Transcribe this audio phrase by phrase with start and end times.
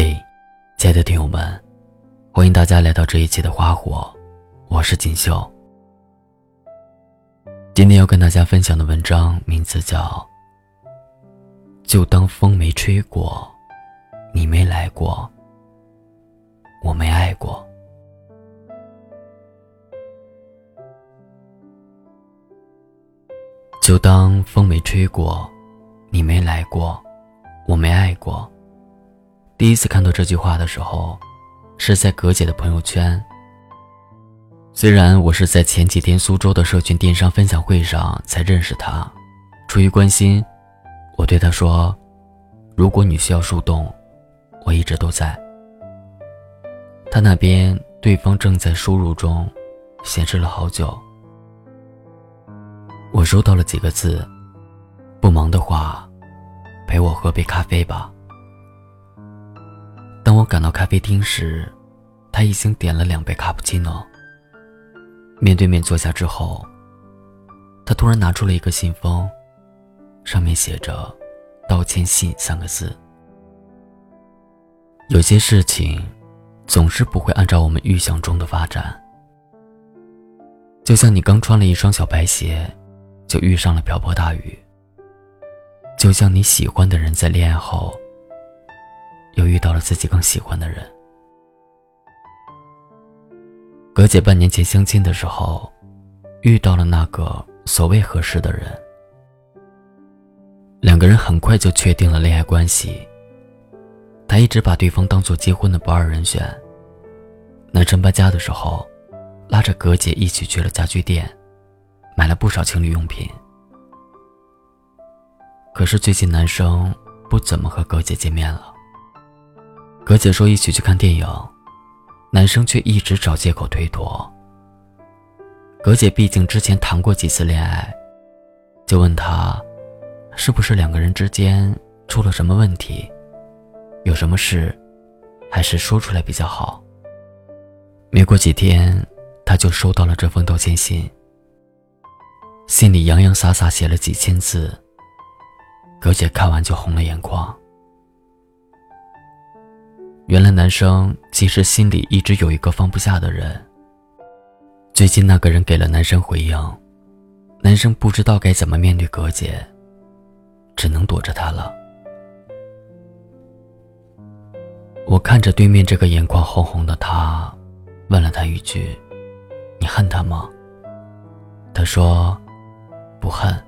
[0.00, 0.16] 嘿，
[0.76, 1.60] 亲爱的听友们，
[2.32, 4.08] 欢迎大家来到这一期的花火，
[4.68, 5.44] 我是锦绣。
[7.74, 10.24] 今天要跟大家分享的文章名字叫
[11.82, 13.50] 《就当风没吹过，
[14.32, 15.28] 你没来过，
[16.84, 17.66] 我没爱过》。
[23.82, 25.50] 就当风没吹过，
[26.08, 27.02] 你没来过，
[27.66, 28.48] 我没爱过。
[29.58, 31.18] 第一次看到这句话的时候，
[31.78, 33.20] 是在葛姐的朋友圈。
[34.72, 39.10] 虽然我是在前几天苏州的社群电商分享会上才认识她，
[39.66, 40.44] 出于关心，
[41.16, 41.92] 我对她说
[42.76, 43.92] ：“如果你需要树洞，
[44.64, 45.36] 我一直都在。”
[47.10, 49.50] 她那边对方正在输入中，
[50.04, 50.96] 显示了好久。
[53.12, 54.24] 我收到了几个字
[55.20, 56.08] ：“不忙的话，
[56.86, 58.08] 陪我喝杯咖啡吧。”
[60.28, 61.66] 当我赶到咖啡厅时，
[62.30, 64.06] 他已经点了两杯卡布奇诺。
[65.40, 66.62] 面对面坐下之后，
[67.86, 69.26] 他突然拿出了一个信封，
[70.24, 71.10] 上面写着
[71.66, 72.94] “道歉信”三个字。
[75.08, 76.06] 有些事情
[76.66, 79.02] 总是不会按照我们预想中的发展，
[80.84, 82.70] 就像你刚穿了一双小白鞋，
[83.26, 84.54] 就遇上了瓢泼大雨；
[85.98, 87.98] 就像你喜欢的人在恋爱后。
[89.38, 90.84] 又遇到了自己更喜欢的人。
[93.94, 95.72] 葛姐半年前相亲的时候，
[96.42, 98.76] 遇到了那个所谓合适的人，
[100.80, 103.06] 两个人很快就确定了恋爱关系。
[104.26, 106.42] 他一直把对方当做结婚的不二人选。
[107.70, 108.84] 男生搬家的时候，
[109.48, 111.30] 拉着葛姐一起去了家具店，
[112.16, 113.28] 买了不少情侣用品。
[115.74, 116.92] 可是最近男生
[117.30, 118.74] 不怎么和葛姐见面了。
[120.08, 121.26] 葛姐说一起去看电影，
[122.32, 124.26] 男生却一直找借口推脱。
[125.82, 127.94] 葛姐毕竟之前谈过几次恋爱，
[128.86, 129.62] 就问他，
[130.34, 133.06] 是不是两个人之间出了什么问题，
[134.04, 134.74] 有什么事，
[135.50, 136.82] 还是说出来比较好。
[138.10, 139.06] 没过几天，
[139.44, 141.06] 他就收到了这封道歉信，
[142.66, 144.74] 信里洋洋洒洒写了几千字。
[146.00, 147.54] 葛姐看完就红了眼眶。
[150.28, 153.58] 原来男生其实心里一直有一个放不下的人。
[154.92, 156.54] 最近那个人给了男生回应，
[157.62, 159.66] 男生不知道该怎么面对葛姐，
[160.76, 161.74] 只能躲着她了。
[165.06, 167.50] 我看着对面这个眼眶红红的他，
[168.10, 168.94] 问了他一句
[169.80, 170.46] ：“你恨他吗？”
[171.72, 172.38] 他说
[173.18, 173.58] ：“不恨，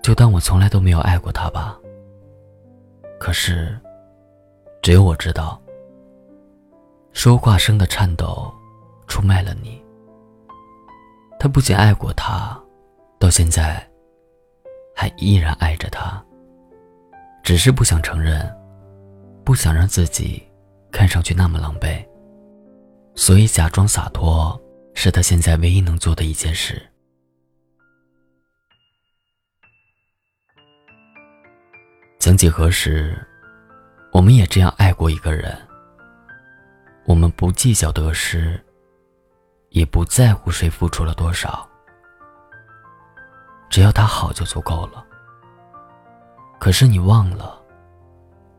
[0.00, 1.76] 就当我从来都没有爱过他吧。”
[3.18, 3.76] 可是。
[4.84, 5.58] 只有我知道，
[7.14, 8.52] 说话声的颤抖，
[9.06, 9.82] 出卖了你。
[11.40, 12.62] 他不仅爱过他，
[13.18, 13.82] 到现在，
[14.94, 16.22] 还依然爱着他。
[17.42, 18.46] 只是不想承认，
[19.42, 20.46] 不想让自己
[20.92, 22.06] 看上去那么狼狈，
[23.14, 24.60] 所以假装洒脱，
[24.92, 26.86] 是他现在唯一能做的一件事。
[32.18, 33.16] 曾几何时。
[34.14, 35.58] 我们也这样爱过一个人。
[37.04, 38.62] 我们不计较得失，
[39.70, 41.68] 也不在乎谁付出了多少，
[43.68, 45.04] 只要他好就足够了。
[46.60, 47.60] 可是你忘了，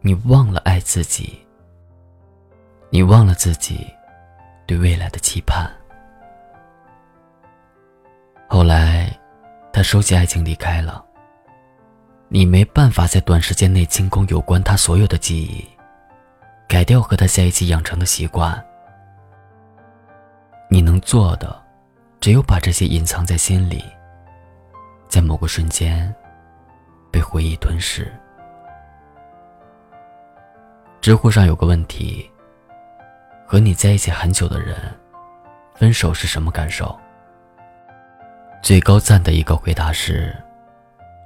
[0.02, 1.40] 你忘了爱自己，
[2.90, 3.88] 你忘了自己
[4.68, 5.72] 对未来的期盼。
[8.50, 9.18] 后来，
[9.72, 11.04] 他收起爱情离开了。
[12.28, 15.64] 你没办法在短时间内清空有关他所有的记忆，
[16.68, 18.64] 改掉和他在一起养成的习惯。
[20.68, 21.56] 你能做的，
[22.20, 23.84] 只有把这些隐藏在心里，
[25.08, 26.14] 在某个瞬间，
[27.12, 28.12] 被回忆吞噬。
[31.00, 32.30] 知乎上有个问题：
[33.46, 34.76] 和你在一起很久的人，
[35.76, 37.00] 分手是什么感受？
[38.64, 40.36] 最高赞的一个回答是。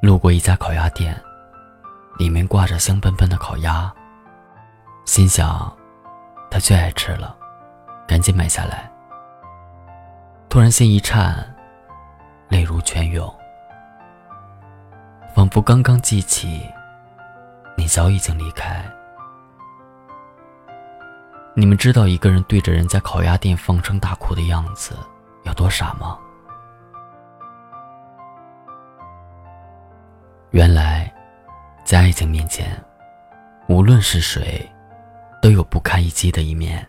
[0.02, 1.14] 路过一家烤鸭店，
[2.18, 3.94] 里面挂着香喷喷的烤鸭，
[5.04, 5.72] 心想
[6.50, 7.36] 他最爱吃了，
[8.08, 8.90] 赶紧买下来。
[10.48, 11.46] 突然心一颤，
[12.48, 13.30] 泪如泉涌，
[15.36, 16.66] 仿佛刚刚记起，
[17.78, 18.82] 你早已经离开。
[21.56, 24.96] 你们知道一个人对着人家烤鸭店放声大哭的样子
[25.44, 26.18] 有多傻吗？
[30.52, 31.14] 原来，
[31.84, 32.76] 在爱情面前，
[33.68, 34.68] 无论是谁，
[35.44, 36.84] 都有不堪一击的一面。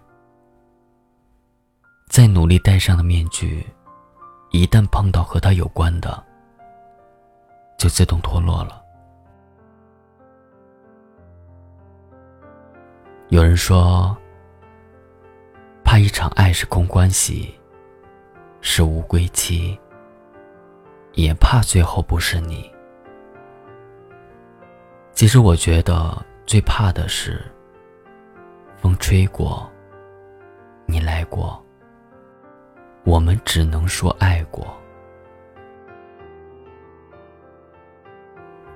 [2.09, 3.67] 再努力戴上的面具，
[4.51, 6.25] 一旦碰到和他有关的，
[7.77, 8.83] 就自动脱落了。
[13.29, 14.17] 有人说，
[15.85, 17.55] 怕一场爱是空关系，
[18.63, 19.79] 是无归期，
[21.13, 22.73] 也怕最后不是你。
[25.21, 27.45] 其实我觉得最怕的是，
[28.79, 29.71] 风吹过，
[30.87, 31.63] 你来过，
[33.05, 34.67] 我们只能说爱过。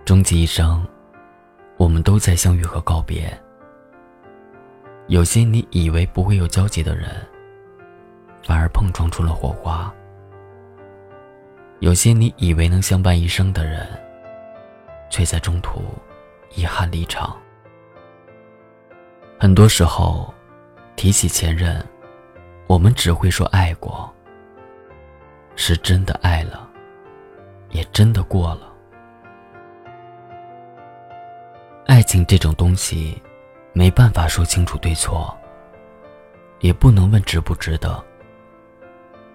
[0.04, 0.86] 终其一生，
[1.78, 3.26] 我们都在相遇和告别。
[5.06, 7.08] 有些你以为不会有交集的人，
[8.46, 9.90] 反而碰撞出了火花；
[11.78, 13.88] 有些你以为能相伴一生的人，
[15.08, 15.80] 却在中途
[16.54, 17.36] 遗憾离场。
[19.38, 20.32] 很多时候，
[20.96, 21.84] 提起前任，
[22.66, 24.12] 我们只会说爱过，
[25.56, 26.68] 是真的爱了，
[27.70, 28.72] 也真的过了。
[31.86, 33.20] 爱情这种东西。
[33.76, 35.36] 没办法说清楚对错，
[36.60, 38.00] 也不能问值不值得。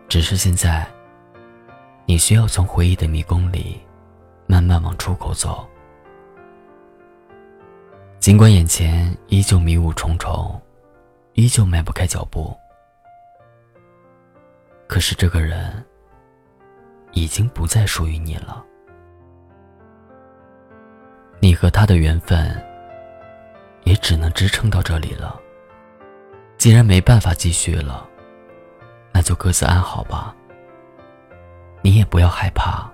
[0.07, 0.87] 只是现在，
[2.05, 3.81] 你需要从回忆的迷宫里，
[4.47, 5.67] 慢慢往出口走。
[8.19, 10.61] 尽管眼前依旧迷雾重重，
[11.33, 12.55] 依旧迈不开脚步，
[14.87, 15.83] 可是这个人，
[17.11, 18.63] 已经不再属于你了。
[21.39, 22.65] 你和他的缘分。
[23.85, 25.39] 也只能支撑到这里了。
[26.57, 28.07] 既然没办法继续了，
[29.11, 30.35] 那就各自安好吧。
[31.81, 32.87] 你也不要害怕，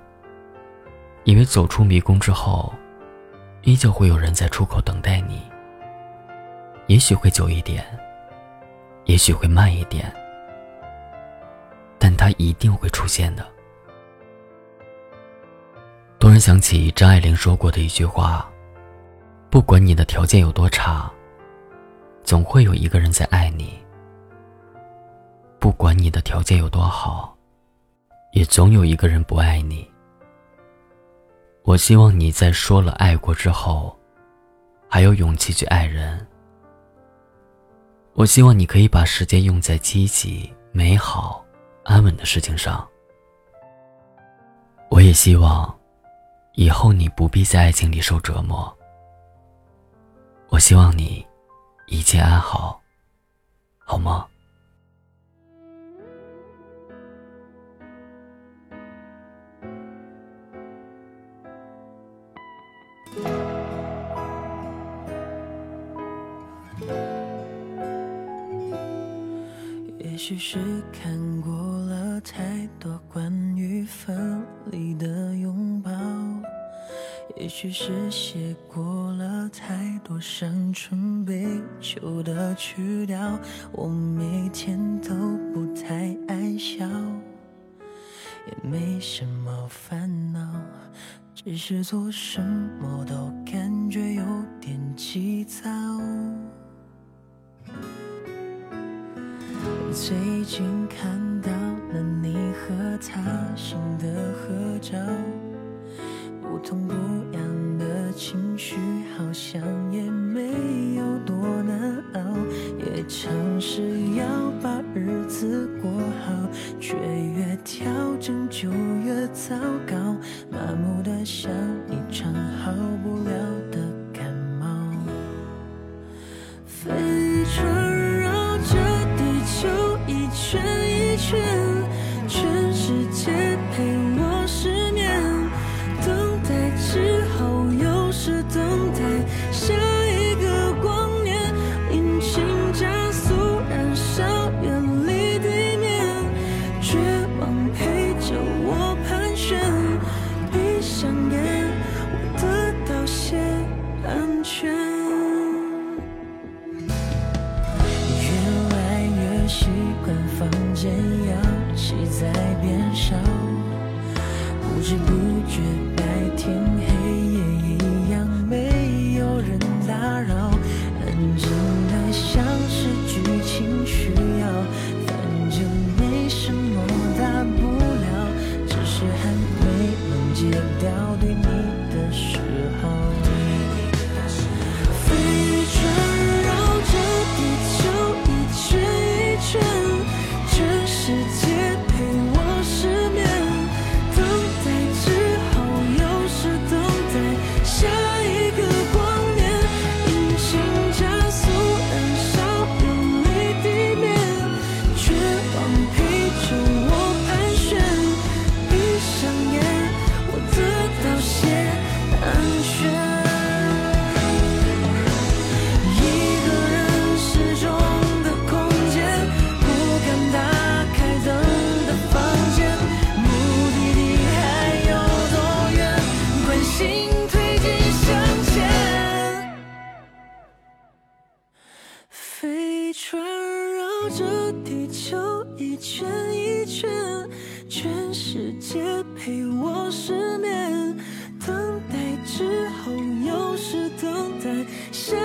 [1.26, 2.74] 因为走出迷宫之后，
[3.66, 5.42] 依旧会有人在出口等待你。
[6.88, 7.84] 也许会久一点，
[9.06, 10.14] 也许会慢一点，
[11.98, 13.44] 但他一定会出现的。
[16.20, 18.50] 突然想起张爱玲说过的一句话。
[19.50, 21.10] 不管你的条件有多差，
[22.26, 23.68] 总会有一个人在爱你；
[25.60, 27.34] 不管你的条件有多好，
[28.34, 29.90] 也总有一个人不爱你。
[31.66, 33.98] 我希望你在说了爱过之后，
[34.88, 36.26] 还有勇气去爱人。
[38.14, 41.44] 我希望你可以把时间用在积极、美好、
[41.84, 42.88] 安稳的事情上。
[44.92, 45.76] 我也希望，
[46.54, 48.72] 以后你不必在爱情里受折磨。
[50.50, 51.26] 我希望你
[51.88, 52.80] 一切安好，
[53.80, 54.28] 好吗？
[70.26, 70.58] 也许是
[70.92, 75.92] 看过了太多关于分离的拥抱。
[77.38, 81.46] 也许是写过了太多伤春悲
[81.80, 83.40] 秋的曲调，
[83.72, 85.14] 我每天都
[85.54, 86.88] 不太爱笑，
[88.48, 90.60] 也没什么烦恼，
[91.36, 92.42] 只是做什
[92.82, 94.05] 么都感觉
[100.08, 103.24] 最近看到了你和他
[103.56, 105.00] 新的合照。
[106.44, 106.94] 不痛不
[107.36, 108.76] 痒的情绪，
[109.18, 109.60] 好像
[109.92, 112.22] 也没有多难熬。
[112.78, 113.82] 也尝试
[114.16, 114.24] 要
[114.62, 115.90] 把日子过
[116.24, 117.88] 好，却越调
[118.20, 118.70] 整就
[119.04, 119.56] 越糟
[119.88, 119.96] 糕。
[120.52, 121.52] 麻木的像
[121.90, 122.72] 一场好
[123.04, 123.25] 不
[234.18, 234.24] 这
[234.64, 235.18] 地球
[235.58, 236.90] 一圈一圈，
[237.68, 238.80] 全世界
[239.14, 240.98] 陪我失眠，
[241.46, 242.94] 等待之后
[243.28, 245.18] 又是等待下